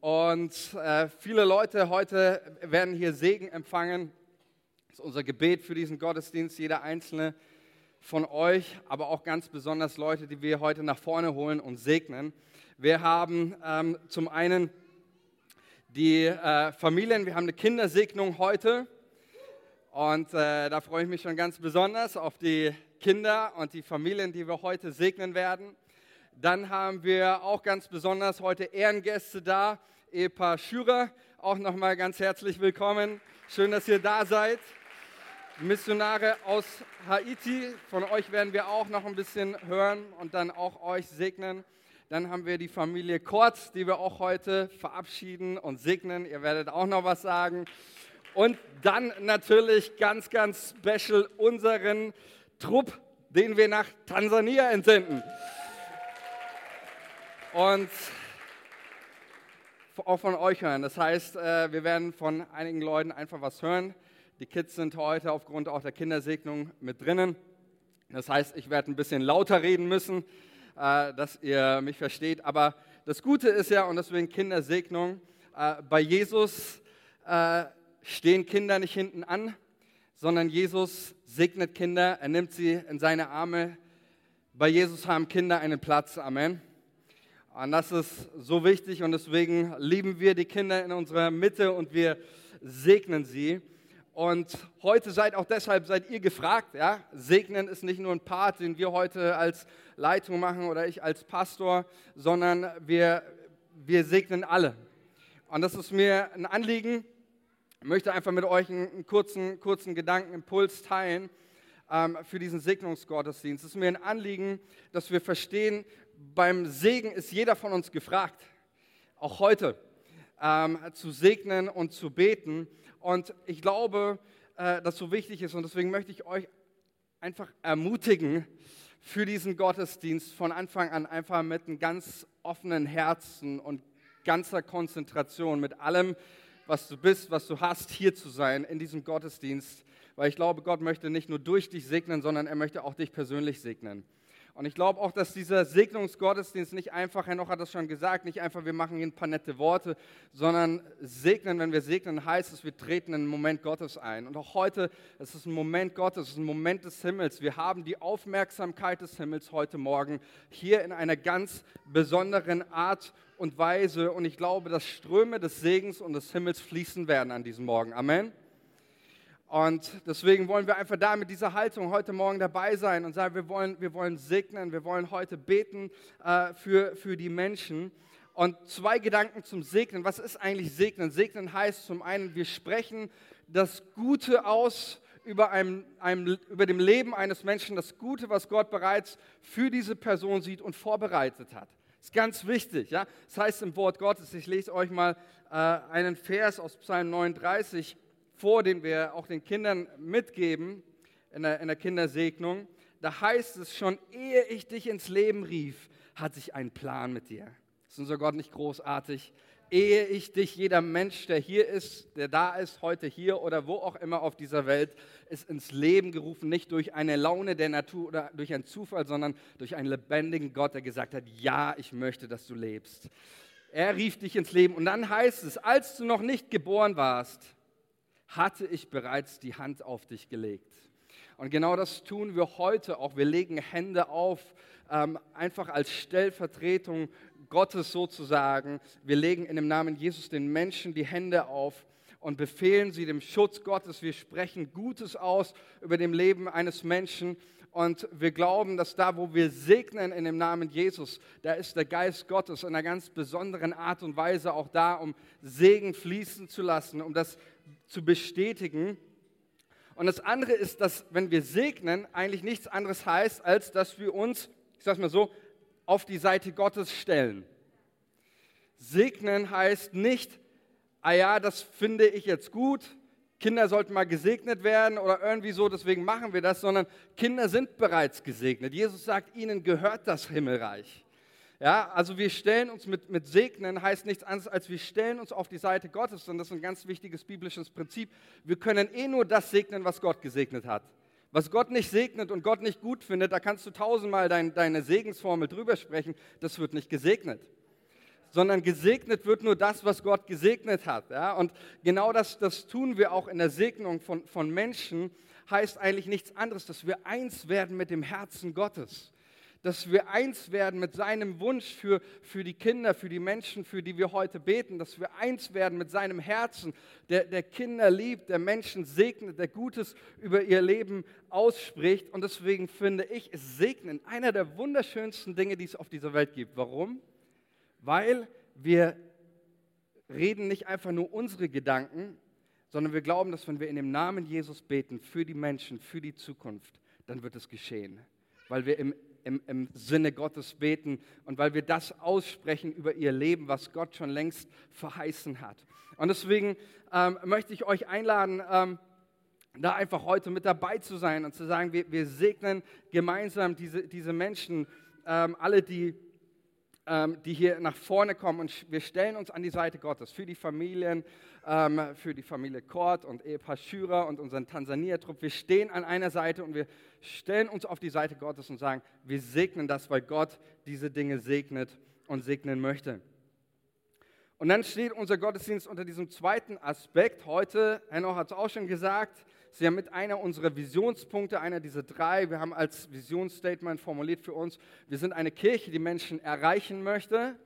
Und 0.00 0.72
äh, 0.82 1.08
viele 1.18 1.44
Leute 1.44 1.90
heute 1.90 2.40
werden 2.62 2.94
hier 2.94 3.12
Segen 3.12 3.48
empfangen. 3.48 4.10
Das 4.88 4.98
ist 4.98 5.04
unser 5.04 5.22
Gebet 5.22 5.62
für 5.62 5.74
diesen 5.74 5.98
Gottesdienst. 5.98 6.58
Jeder 6.58 6.82
einzelne 6.82 7.34
von 8.00 8.24
euch, 8.24 8.78
aber 8.88 9.08
auch 9.08 9.24
ganz 9.24 9.50
besonders 9.50 9.98
Leute, 9.98 10.26
die 10.26 10.40
wir 10.40 10.60
heute 10.60 10.82
nach 10.82 10.96
vorne 10.96 11.34
holen 11.34 11.60
und 11.60 11.76
segnen. 11.76 12.32
Wir 12.78 13.02
haben 13.02 13.54
ähm, 13.62 13.98
zum 14.08 14.28
einen 14.28 14.70
die 15.88 16.24
äh, 16.24 16.72
Familien, 16.72 17.26
wir 17.26 17.34
haben 17.34 17.44
eine 17.44 17.52
Kindersegnung 17.52 18.38
heute. 18.38 18.86
Und 19.90 20.32
äh, 20.32 20.70
da 20.70 20.80
freue 20.80 21.02
ich 21.02 21.10
mich 21.10 21.20
schon 21.20 21.36
ganz 21.36 21.58
besonders 21.58 22.16
auf 22.16 22.38
die 22.38 22.74
Kinder 23.00 23.52
und 23.58 23.74
die 23.74 23.82
Familien, 23.82 24.32
die 24.32 24.48
wir 24.48 24.62
heute 24.62 24.92
segnen 24.92 25.34
werden. 25.34 25.76
Dann 26.40 26.70
haben 26.70 27.02
wir 27.02 27.42
auch 27.42 27.62
ganz 27.62 27.86
besonders 27.86 28.40
heute 28.40 28.64
Ehrengäste 28.64 29.42
da. 29.42 29.78
Ehepaar 30.10 30.56
Schürer, 30.56 31.10
auch 31.36 31.58
nochmal 31.58 31.98
ganz 31.98 32.18
herzlich 32.18 32.60
willkommen. 32.60 33.20
Schön, 33.50 33.70
dass 33.70 33.86
ihr 33.88 33.98
da 33.98 34.24
seid. 34.24 34.58
Missionare 35.60 36.38
aus 36.46 36.64
Haiti, 37.06 37.74
von 37.90 38.04
euch 38.04 38.32
werden 38.32 38.54
wir 38.54 38.68
auch 38.68 38.88
noch 38.88 39.04
ein 39.04 39.14
bisschen 39.16 39.54
hören 39.68 40.02
und 40.18 40.32
dann 40.32 40.50
auch 40.50 40.82
euch 40.82 41.06
segnen. 41.08 41.62
Dann 42.08 42.30
haben 42.30 42.46
wir 42.46 42.56
die 42.56 42.68
Familie 42.68 43.20
Kort, 43.20 43.74
die 43.74 43.86
wir 43.86 43.98
auch 43.98 44.18
heute 44.18 44.70
verabschieden 44.78 45.58
und 45.58 45.78
segnen. 45.78 46.24
Ihr 46.24 46.40
werdet 46.40 46.70
auch 46.70 46.86
noch 46.86 47.04
was 47.04 47.20
sagen. 47.20 47.66
Und 48.32 48.56
dann 48.80 49.12
natürlich 49.20 49.98
ganz, 49.98 50.30
ganz 50.30 50.74
special 50.78 51.28
unseren 51.36 52.14
Trupp, 52.58 52.98
den 53.28 53.58
wir 53.58 53.68
nach 53.68 53.86
Tansania 54.06 54.70
entsenden. 54.70 55.22
Und 57.52 57.90
auch 60.04 60.20
von 60.20 60.36
euch 60.36 60.62
hören. 60.62 60.82
Das 60.82 60.96
heißt, 60.96 61.34
äh, 61.34 61.72
wir 61.72 61.82
werden 61.82 62.12
von 62.12 62.42
einigen 62.52 62.80
Leuten 62.80 63.10
einfach 63.10 63.40
was 63.40 63.60
hören. 63.60 63.94
Die 64.38 64.46
Kids 64.46 64.76
sind 64.76 64.94
heute 64.96 65.32
aufgrund 65.32 65.68
auch 65.68 65.82
der 65.82 65.90
Kindersegnung 65.90 66.70
mit 66.80 67.00
drinnen. 67.00 67.34
Das 68.08 68.28
heißt, 68.28 68.56
ich 68.56 68.70
werde 68.70 68.92
ein 68.92 68.96
bisschen 68.96 69.20
lauter 69.20 69.62
reden 69.62 69.88
müssen, 69.88 70.24
äh, 70.76 71.12
dass 71.14 71.40
ihr 71.42 71.80
mich 71.82 71.98
versteht. 71.98 72.44
Aber 72.44 72.76
das 73.04 73.20
Gute 73.20 73.48
ist 73.48 73.70
ja, 73.70 73.82
und 73.82 73.96
deswegen 73.96 74.28
Kindersegnung, 74.28 75.20
äh, 75.56 75.82
bei 75.88 76.00
Jesus 76.00 76.80
stehen 78.02 78.46
Kinder 78.46 78.78
nicht 78.80 78.94
hinten 78.94 79.22
an, 79.22 79.54
sondern 80.16 80.48
Jesus 80.48 81.14
segnet 81.26 81.74
Kinder, 81.76 82.18
er 82.20 82.28
nimmt 82.28 82.50
sie 82.50 82.72
in 82.72 82.98
seine 82.98 83.28
Arme. 83.28 83.76
Bei 84.54 84.68
Jesus 84.68 85.06
haben 85.06 85.28
Kinder 85.28 85.60
einen 85.60 85.78
Platz. 85.78 86.18
Amen. 86.18 86.60
Und 87.52 87.72
das 87.72 87.90
ist 87.90 88.28
so 88.38 88.62
wichtig 88.64 89.02
und 89.02 89.10
deswegen 89.10 89.74
lieben 89.78 90.20
wir 90.20 90.36
die 90.36 90.44
Kinder 90.44 90.84
in 90.84 90.92
unserer 90.92 91.32
Mitte 91.32 91.72
und 91.72 91.92
wir 91.92 92.16
segnen 92.60 93.24
sie. 93.24 93.60
Und 94.12 94.56
heute 94.82 95.10
seid 95.10 95.34
auch 95.34 95.44
deshalb 95.44 95.86
seid 95.88 96.08
ihr 96.10 96.20
gefragt. 96.20 96.74
Ja? 96.74 97.00
Segnen 97.12 97.66
ist 97.66 97.82
nicht 97.82 97.98
nur 97.98 98.12
ein 98.12 98.20
Part, 98.20 98.60
den 98.60 98.78
wir 98.78 98.92
heute 98.92 99.36
als 99.36 99.66
Leitung 99.96 100.38
machen 100.38 100.68
oder 100.68 100.86
ich 100.86 101.02
als 101.02 101.24
Pastor, 101.24 101.86
sondern 102.14 102.70
wir, 102.86 103.24
wir 103.74 104.04
segnen 104.04 104.44
alle. 104.44 104.76
Und 105.48 105.62
das 105.62 105.74
ist 105.74 105.90
mir 105.90 106.32
ein 106.32 106.46
Anliegen, 106.46 107.04
ich 107.82 107.88
möchte 107.88 108.12
einfach 108.12 108.30
mit 108.30 108.44
euch 108.44 108.68
einen 108.68 109.04
kurzen, 109.06 109.58
kurzen 109.58 109.96
Gedankenimpuls 109.96 110.82
teilen 110.82 111.30
ähm, 111.90 112.16
für 112.22 112.38
diesen 112.38 112.60
Segnungsgottesdienst. 112.60 113.64
Es 113.64 113.70
ist 113.70 113.76
mir 113.76 113.88
ein 113.88 114.02
Anliegen, 114.02 114.60
dass 114.92 115.10
wir 115.10 115.20
verstehen, 115.20 115.84
beim 116.34 116.66
Segen 116.66 117.12
ist 117.12 117.32
jeder 117.32 117.56
von 117.56 117.72
uns 117.72 117.90
gefragt, 117.90 118.44
auch 119.16 119.40
heute, 119.40 119.76
ähm, 120.40 120.78
zu 120.92 121.10
segnen 121.10 121.68
und 121.68 121.92
zu 121.92 122.10
beten. 122.10 122.68
Und 123.00 123.34
ich 123.46 123.62
glaube, 123.62 124.18
äh, 124.56 124.82
dass 124.82 124.98
so 124.98 125.10
wichtig 125.10 125.42
ist 125.42 125.54
und 125.54 125.62
deswegen 125.62 125.90
möchte 125.90 126.12
ich 126.12 126.26
euch 126.26 126.48
einfach 127.20 127.50
ermutigen, 127.62 128.46
für 129.02 129.24
diesen 129.24 129.56
Gottesdienst 129.56 130.34
von 130.34 130.52
Anfang 130.52 130.90
an 130.90 131.06
einfach 131.06 131.42
mit 131.42 131.66
einem 131.66 131.78
ganz 131.78 132.26
offenen 132.42 132.84
Herzen 132.84 133.58
und 133.58 133.82
ganzer 134.24 134.62
Konzentration, 134.62 135.58
mit 135.58 135.80
allem, 135.80 136.14
was 136.66 136.86
du 136.88 136.98
bist, 136.98 137.30
was 137.30 137.46
du 137.46 137.60
hast, 137.60 137.90
hier 137.90 138.14
zu 138.14 138.28
sein 138.28 138.64
in 138.64 138.78
diesem 138.78 139.02
Gottesdienst, 139.02 139.86
weil 140.16 140.28
ich 140.28 140.36
glaube, 140.36 140.60
Gott 140.60 140.82
möchte 140.82 141.08
nicht 141.08 141.30
nur 141.30 141.38
durch 141.38 141.70
dich 141.70 141.86
segnen, 141.86 142.20
sondern 142.20 142.46
er 142.46 142.56
möchte 142.56 142.84
auch 142.84 142.94
dich 142.94 143.10
persönlich 143.10 143.62
segnen. 143.62 144.04
Und 144.54 144.66
ich 144.66 144.74
glaube 144.74 145.00
auch, 145.00 145.12
dass 145.12 145.32
dieser 145.32 145.64
Segnungsgottesdienst 145.64 146.72
nicht 146.72 146.92
einfach, 146.92 147.26
Herr 147.26 147.34
Noch 147.34 147.48
hat 147.48 147.60
das 147.60 147.70
schon 147.70 147.88
gesagt, 147.88 148.24
nicht 148.24 148.40
einfach, 148.40 148.64
wir 148.64 148.72
machen 148.72 148.96
hier 148.96 149.06
ein 149.06 149.12
paar 149.12 149.28
nette 149.28 149.58
Worte, 149.58 149.96
sondern 150.32 150.82
segnen, 151.00 151.58
wenn 151.58 151.72
wir 151.72 151.80
segnen, 151.80 152.24
heißt 152.24 152.52
es, 152.52 152.64
wir 152.64 152.76
treten 152.76 153.14
in 153.14 153.22
einen 153.22 153.26
Moment 153.26 153.62
Gottes 153.62 153.98
ein. 153.98 154.26
Und 154.26 154.36
auch 154.36 154.54
heute, 154.54 154.90
es 155.18 155.34
ist 155.34 155.46
ein 155.46 155.52
Moment 155.52 155.94
Gottes, 155.94 156.24
es 156.24 156.32
ist 156.32 156.38
ein 156.38 156.44
Moment 156.44 156.84
des 156.84 157.00
Himmels. 157.02 157.40
Wir 157.40 157.56
haben 157.56 157.84
die 157.84 158.00
Aufmerksamkeit 158.00 159.00
des 159.00 159.16
Himmels 159.16 159.52
heute 159.52 159.78
Morgen 159.78 160.20
hier 160.48 160.82
in 160.84 160.92
einer 160.92 161.16
ganz 161.16 161.64
besonderen 161.86 162.70
Art 162.72 163.12
und 163.36 163.56
Weise. 163.56 164.12
Und 164.12 164.24
ich 164.24 164.36
glaube, 164.36 164.68
dass 164.68 164.84
Ströme 164.84 165.40
des 165.40 165.60
Segens 165.60 166.00
und 166.00 166.12
des 166.12 166.32
Himmels 166.32 166.60
fließen 166.60 167.08
werden 167.08 167.30
an 167.30 167.42
diesem 167.42 167.64
Morgen. 167.64 167.92
Amen. 167.92 168.32
Und 169.50 169.90
deswegen 170.06 170.46
wollen 170.46 170.68
wir 170.68 170.76
einfach 170.76 170.96
da 170.96 171.16
mit 171.16 171.28
dieser 171.28 171.52
Haltung 171.52 171.90
heute 171.90 172.12
Morgen 172.12 172.38
dabei 172.38 172.76
sein 172.76 173.04
und 173.04 173.14
sagen, 173.14 173.34
wir 173.34 173.48
wollen, 173.48 173.80
wir 173.80 173.92
wollen 173.92 174.16
segnen, 174.16 174.70
wir 174.70 174.84
wollen 174.84 175.10
heute 175.10 175.36
beten 175.36 175.90
äh, 176.24 176.54
für, 176.54 176.94
für 176.94 177.16
die 177.16 177.28
Menschen. 177.28 177.90
Und 178.32 178.56
zwei 178.68 179.00
Gedanken 179.00 179.42
zum 179.42 179.64
Segnen. 179.64 180.04
Was 180.04 180.20
ist 180.20 180.36
eigentlich 180.36 180.72
Segnen? 180.72 181.10
Segnen 181.10 181.52
heißt 181.52 181.84
zum 181.84 182.00
einen, 182.00 182.36
wir 182.36 182.44
sprechen 182.44 183.10
das 183.48 183.82
Gute 183.96 184.46
aus 184.46 185.00
über, 185.24 185.50
einem, 185.50 185.84
einem, 185.98 186.38
über 186.48 186.64
dem 186.64 186.78
Leben 186.78 187.12
eines 187.12 187.42
Menschen, 187.42 187.74
das 187.74 187.98
Gute, 187.98 188.28
was 188.30 188.48
Gott 188.48 188.70
bereits 188.70 189.18
für 189.40 189.68
diese 189.68 189.96
Person 189.96 190.42
sieht 190.42 190.60
und 190.62 190.76
vorbereitet 190.76 191.52
hat. 191.54 191.68
Das 191.98 192.06
ist 192.06 192.14
ganz 192.14 192.46
wichtig. 192.46 192.90
Ja? 192.90 193.04
Das 193.26 193.36
heißt 193.36 193.62
im 193.62 193.74
Wort 193.74 193.98
Gottes, 193.98 194.32
ich 194.32 194.46
lese 194.46 194.72
euch 194.72 194.90
mal 194.90 195.16
äh, 195.50 195.56
einen 195.56 196.14
Vers 196.14 196.60
aus 196.60 196.76
Psalm 196.76 197.10
39 197.10 197.96
vor, 198.40 198.62
den 198.62 198.82
wir 198.82 199.14
auch 199.14 199.26
den 199.26 199.44
Kindern 199.44 199.86
mitgeben 199.98 200.82
in 201.30 201.42
der, 201.42 201.60
in 201.60 201.68
der 201.68 201.76
Kindersegnung. 201.76 202.66
Da 203.00 203.20
heißt 203.20 203.58
es 203.58 203.76
schon, 203.76 203.98
ehe 204.10 204.44
ich 204.44 204.66
dich 204.66 204.88
ins 204.88 205.08
Leben 205.08 205.44
rief, 205.44 205.88
hatte 206.14 206.38
ich 206.38 206.54
einen 206.54 206.70
Plan 206.70 207.12
mit 207.12 207.28
dir. 207.28 207.46
Ist 207.88 207.98
unser 207.98 208.18
Gott 208.18 208.34
nicht 208.34 208.52
großartig? 208.52 209.32
Ehe 209.70 210.06
ich 210.06 210.32
dich, 210.32 210.56
jeder 210.56 210.80
Mensch, 210.80 211.26
der 211.26 211.38
hier 211.38 211.68
ist, 211.68 212.16
der 212.16 212.28
da 212.28 212.56
ist, 212.56 212.82
heute 212.82 213.06
hier 213.06 213.40
oder 213.40 213.66
wo 213.66 213.74
auch 213.74 213.96
immer 213.96 214.22
auf 214.22 214.34
dieser 214.34 214.66
Welt, 214.66 214.96
ist 215.28 215.48
ins 215.48 215.70
Leben 215.70 216.10
gerufen, 216.10 216.48
nicht 216.48 216.72
durch 216.72 216.94
eine 216.94 217.16
Laune 217.16 217.54
der 217.54 217.68
Natur 217.68 218.08
oder 218.08 218.30
durch 218.34 218.52
einen 218.52 218.64
Zufall, 218.64 219.06
sondern 219.06 219.36
durch 219.58 219.76
einen 219.76 219.88
lebendigen 219.88 220.52
Gott, 220.52 220.74
der 220.74 220.82
gesagt 220.82 221.14
hat, 221.14 221.24
ja, 221.28 221.74
ich 221.76 221.92
möchte, 221.92 222.26
dass 222.26 222.46
du 222.46 222.54
lebst. 222.54 223.08
Er 223.70 223.94
rief 223.94 224.18
dich 224.18 224.34
ins 224.34 224.50
Leben 224.50 224.74
und 224.74 224.86
dann 224.86 225.08
heißt 225.08 225.44
es, 225.44 225.56
als 225.56 225.96
du 225.96 226.04
noch 226.04 226.22
nicht 226.22 226.50
geboren 226.50 226.96
warst, 226.96 227.54
hatte 228.30 228.66
ich 228.66 228.90
bereits 228.90 229.38
die 229.38 229.54
Hand 229.54 229.84
auf 229.84 230.06
dich 230.06 230.28
gelegt. 230.28 230.72
Und 231.36 231.50
genau 231.50 231.74
das 231.74 232.04
tun 232.04 232.36
wir 232.36 232.58
heute 232.58 232.98
auch. 232.98 233.16
Wir 233.16 233.24
legen 233.24 233.58
Hände 233.58 234.08
auf, 234.08 234.40
ähm, 234.90 235.18
einfach 235.34 235.68
als 235.68 235.90
Stellvertretung 235.90 237.08
Gottes 237.48 237.90
sozusagen. 237.92 238.80
Wir 239.02 239.16
legen 239.16 239.46
in 239.46 239.56
dem 239.56 239.66
Namen 239.66 239.96
Jesus 239.96 240.28
den 240.28 240.48
Menschen 240.48 240.94
die 240.94 241.04
Hände 241.04 241.46
auf 241.46 241.86
und 242.20 242.36
befehlen 242.36 242.92
sie 242.92 243.06
dem 243.06 243.20
Schutz 243.20 243.64
Gottes. 243.64 244.02
Wir 244.02 244.12
sprechen 244.12 244.72
Gutes 244.72 245.16
aus 245.16 245.54
über 245.80 245.96
dem 245.96 246.12
Leben 246.12 246.48
eines 246.48 246.84
Menschen. 246.84 247.36
Und 247.72 248.08
wir 248.10 248.32
glauben, 248.32 248.76
dass 248.76 248.96
da, 248.96 249.16
wo 249.16 249.32
wir 249.32 249.48
segnen 249.48 250.10
in 250.10 250.24
dem 250.24 250.36
Namen 250.36 250.70
Jesus, 250.70 251.20
da 251.42 251.52
ist 251.52 251.76
der 251.76 251.84
Geist 251.84 252.26
Gottes 252.26 252.64
in 252.64 252.70
einer 252.70 252.82
ganz 252.82 253.10
besonderen 253.10 253.72
Art 253.72 254.02
und 254.02 254.16
Weise 254.16 254.52
auch 254.52 254.66
da, 254.68 254.94
um 254.94 255.14
Segen 255.40 255.94
fließen 255.94 256.48
zu 256.48 256.62
lassen, 256.62 257.00
um 257.00 257.14
das 257.14 257.38
zu 257.90 258.04
bestätigen. 258.04 258.96
Und 259.96 260.06
das 260.06 260.20
andere 260.20 260.52
ist, 260.52 260.80
dass 260.80 261.04
wenn 261.10 261.30
wir 261.30 261.42
segnen, 261.42 262.06
eigentlich 262.14 262.42
nichts 262.42 262.66
anderes 262.66 263.04
heißt, 263.04 263.44
als 263.44 263.72
dass 263.72 263.98
wir 263.98 264.14
uns, 264.14 264.48
ich 264.78 264.84
sage 264.84 265.00
mal 265.00 265.10
so, 265.10 265.30
auf 265.84 266.04
die 266.04 266.18
Seite 266.18 266.52
Gottes 266.52 266.92
stellen. 266.92 267.44
Segnen 268.78 269.50
heißt 269.50 269.92
nicht, 269.92 270.38
ah 271.02 271.12
ja, 271.12 271.40
das 271.40 271.60
finde 271.60 272.06
ich 272.06 272.24
jetzt 272.24 272.52
gut, 272.52 272.96
Kinder 273.40 273.68
sollten 273.68 273.92
mal 273.92 274.06
gesegnet 274.06 274.62
werden 274.62 274.96
oder 274.96 275.20
irgendwie 275.22 275.52
so, 275.52 275.68
deswegen 275.68 276.04
machen 276.04 276.32
wir 276.32 276.42
das, 276.42 276.60
sondern 276.60 276.86
Kinder 277.16 277.48
sind 277.48 277.76
bereits 277.76 278.22
gesegnet. 278.22 278.72
Jesus 278.72 279.04
sagt, 279.04 279.34
ihnen 279.34 279.64
gehört 279.64 280.06
das 280.06 280.28
Himmelreich. 280.28 281.04
Ja, 281.62 281.90
also 281.92 282.16
wir 282.16 282.30
stellen 282.30 282.70
uns 282.70 282.86
mit, 282.86 283.10
mit 283.10 283.26
Segnen, 283.26 283.82
heißt 283.82 284.06
nichts 284.06 284.24
anderes, 284.24 284.48
als 284.48 284.70
wir 284.70 284.78
stellen 284.78 285.20
uns 285.20 285.30
auf 285.30 285.46
die 285.46 285.58
Seite 285.58 285.90
Gottes. 285.90 286.26
Und 286.26 286.38
das 286.38 286.46
ist 286.46 286.54
ein 286.54 286.62
ganz 286.62 286.86
wichtiges 286.86 287.22
biblisches 287.22 287.68
Prinzip. 287.68 288.10
Wir 288.44 288.56
können 288.56 288.88
eh 288.94 289.06
nur 289.08 289.26
das 289.26 289.50
segnen, 289.50 289.84
was 289.84 290.00
Gott 290.00 290.22
gesegnet 290.22 290.64
hat. 290.64 290.82
Was 291.32 291.50
Gott 291.50 291.70
nicht 291.70 291.90
segnet 291.90 292.30
und 292.30 292.42
Gott 292.42 292.62
nicht 292.62 292.80
gut 292.80 293.04
findet, 293.04 293.30
da 293.30 293.40
kannst 293.40 293.66
du 293.66 293.70
tausendmal 293.70 294.30
dein, 294.30 294.54
deine 294.54 294.82
Segensformel 294.82 295.48
drüber 295.48 295.76
sprechen, 295.76 296.14
das 296.40 296.58
wird 296.58 296.72
nicht 296.72 296.88
gesegnet. 296.88 297.42
sondern 298.30 298.62
gesegnet 298.62 299.26
wird 299.26 299.42
nur 299.42 299.54
das, 299.54 299.84
was 299.84 300.02
Gott 300.02 300.26
gesegnet 300.26 300.86
hat. 300.86 301.10
Ja? 301.10 301.34
Und 301.34 301.52
genau 301.84 302.12
das, 302.12 302.38
das 302.38 302.68
tun 302.68 302.96
wir 302.96 303.12
auch 303.12 303.28
in 303.28 303.38
der 303.38 303.50
Segnung 303.50 304.00
von, 304.00 304.24
von 304.26 304.48
Menschen, 304.48 305.10
heißt 305.50 305.78
eigentlich 305.78 306.06
nichts 306.06 306.34
anderes, 306.36 306.64
dass 306.64 306.86
wir 306.86 307.04
eins 307.04 307.48
werden 307.48 307.76
mit 307.76 307.90
dem 307.90 308.02
Herzen 308.02 308.54
Gottes 308.54 309.12
dass 309.62 309.90
wir 309.90 310.08
eins 310.08 310.52
werden 310.52 310.80
mit 310.80 310.94
seinem 310.94 311.38
Wunsch 311.38 311.74
für, 311.74 312.00
für 312.22 312.44
die 312.44 312.54
Kinder, 312.54 312.94
für 312.94 313.10
die 313.10 313.18
Menschen, 313.18 313.64
für 313.64 313.82
die 313.82 313.98
wir 313.98 314.12
heute 314.12 314.40
beten, 314.40 314.78
dass 314.78 314.98
wir 314.98 315.14
eins 315.16 315.52
werden 315.52 315.76
mit 315.76 315.90
seinem 315.90 316.18
Herzen, 316.18 316.72
der, 317.10 317.24
der 317.24 317.42
Kinder 317.42 317.90
liebt, 317.90 318.30
der 318.30 318.38
Menschen 318.38 318.84
segnet, 318.84 319.38
der 319.38 319.48
Gutes 319.48 319.94
über 320.20 320.42
ihr 320.42 320.62
Leben 320.62 321.04
ausspricht. 321.28 322.08
Und 322.10 322.24
deswegen 322.24 322.68
finde 322.68 323.04
ich 323.04 323.32
es 323.34 323.58
segnen 323.58 324.00
einer 324.06 324.32
der 324.32 324.56
wunderschönsten 324.56 325.34
Dinge, 325.34 325.58
die 325.58 325.64
es 325.64 325.76
auf 325.76 325.90
dieser 325.90 326.14
Welt 326.14 326.32
gibt. 326.32 326.56
Warum? 326.56 327.02
Weil 327.80 328.28
wir 328.54 328.96
reden 330.08 330.48
nicht 330.48 330.68
einfach 330.68 330.92
nur 330.92 331.12
unsere 331.12 331.50
Gedanken, 331.50 332.16
sondern 332.68 332.94
wir 332.94 333.02
glauben, 333.02 333.30
dass 333.30 333.46
wenn 333.46 333.60
wir 333.60 333.68
in 333.68 333.76
dem 333.76 333.90
Namen 333.90 334.24
Jesus 334.24 334.62
beten 334.62 335.00
für 335.00 335.26
die 335.26 335.34
Menschen, 335.34 335.80
für 335.80 336.00
die 336.00 336.14
Zukunft, 336.14 336.80
dann 337.06 337.22
wird 337.22 337.36
es 337.36 337.48
geschehen. 337.48 338.00
Weil 338.48 338.64
wir 338.64 338.78
im 338.78 338.94
im, 339.24 339.40
im 339.46 339.68
Sinne 339.72 340.12
Gottes 340.12 340.54
beten 340.54 341.00
und 341.24 341.38
weil 341.38 341.54
wir 341.54 341.62
das 341.62 341.98
aussprechen 342.00 342.72
über 342.72 342.94
ihr 342.94 343.12
Leben, 343.12 343.48
was 343.48 343.72
Gott 343.72 343.94
schon 343.94 344.10
längst 344.10 344.48
verheißen 344.72 345.40
hat. 345.40 345.64
Und 345.96 346.08
deswegen 346.08 346.56
ähm, 346.92 347.18
möchte 347.24 347.52
ich 347.52 347.64
euch 347.64 347.88
einladen, 347.88 348.42
ähm, 348.50 348.78
da 349.58 349.74
einfach 349.74 350.04
heute 350.04 350.30
mit 350.30 350.44
dabei 350.44 350.78
zu 350.78 350.96
sein 350.96 351.24
und 351.24 351.34
zu 351.34 351.44
sagen, 351.44 351.72
wir, 351.72 351.90
wir 351.90 352.06
segnen 352.06 352.62
gemeinsam 352.92 353.56
diese, 353.56 353.86
diese 353.86 354.12
Menschen, 354.12 354.66
ähm, 355.06 355.36
alle, 355.38 355.62
die 355.62 355.94
ähm, 356.86 357.18
die 357.24 357.34
hier 357.34 357.60
nach 357.60 357.76
vorne 357.76 358.14
kommen 358.14 358.40
und 358.40 358.66
wir 358.68 358.80
stellen 358.80 359.14
uns 359.16 359.30
an 359.30 359.42
die 359.42 359.50
Seite 359.50 359.78
Gottes 359.78 360.10
für 360.10 360.26
die 360.26 360.34
Familien, 360.34 361.04
ähm, 361.46 361.80
für 361.94 362.14
die 362.14 362.22
Familie 362.22 362.62
Kort 362.62 363.04
und 363.04 363.24
Ehepaar 363.24 363.56
Schürer 363.56 364.06
und 364.06 364.20
unseren 364.20 364.46
Tansania-Trupp. 364.46 365.22
Wir 365.22 365.30
stehen 365.30 365.70
an 365.70 365.84
einer 365.84 366.10
Seite 366.10 366.44
und 366.44 366.54
wir 366.54 366.66
stellen 367.00 367.48
uns 367.48 367.64
auf 367.64 367.78
die 367.78 367.90
Seite 367.90 368.14
Gottes 368.14 368.50
und 368.50 368.58
sagen, 368.58 368.82
wir 369.04 369.20
segnen 369.20 369.68
das, 369.68 369.90
weil 369.90 370.02
Gott 370.02 370.38
diese 370.66 370.90
Dinge 370.90 371.18
segnet 371.18 371.78
und 372.06 372.24
segnen 372.24 372.60
möchte. 372.60 373.00
Und 374.38 374.48
dann 374.48 374.64
steht 374.64 374.92
unser 374.92 375.18
Gottesdienst 375.18 375.66
unter 375.66 375.84
diesem 375.84 376.08
zweiten 376.08 376.56
Aspekt. 376.58 377.26
Heute, 377.26 377.82
Henno 377.90 378.16
hat 378.16 378.30
es 378.30 378.36
auch 378.36 378.48
schon 378.48 378.66
gesagt, 378.66 379.24
Sie 379.52 379.66
haben 379.66 379.74
mit 379.74 379.92
einer 379.92 380.20
unserer 380.20 380.54
Visionspunkte, 380.54 381.40
einer 381.40 381.60
dieser 381.60 381.82
drei, 381.82 382.30
wir 382.30 382.40
haben 382.40 382.54
als 382.54 382.90
Visionsstatement 382.92 383.80
formuliert 383.80 384.22
für 384.22 384.32
uns, 384.32 384.58
wir 384.86 384.96
sind 384.96 385.12
eine 385.12 385.30
Kirche, 385.30 385.70
die 385.70 385.78
Menschen 385.78 386.20
erreichen 386.20 386.82
möchte, 386.82 387.36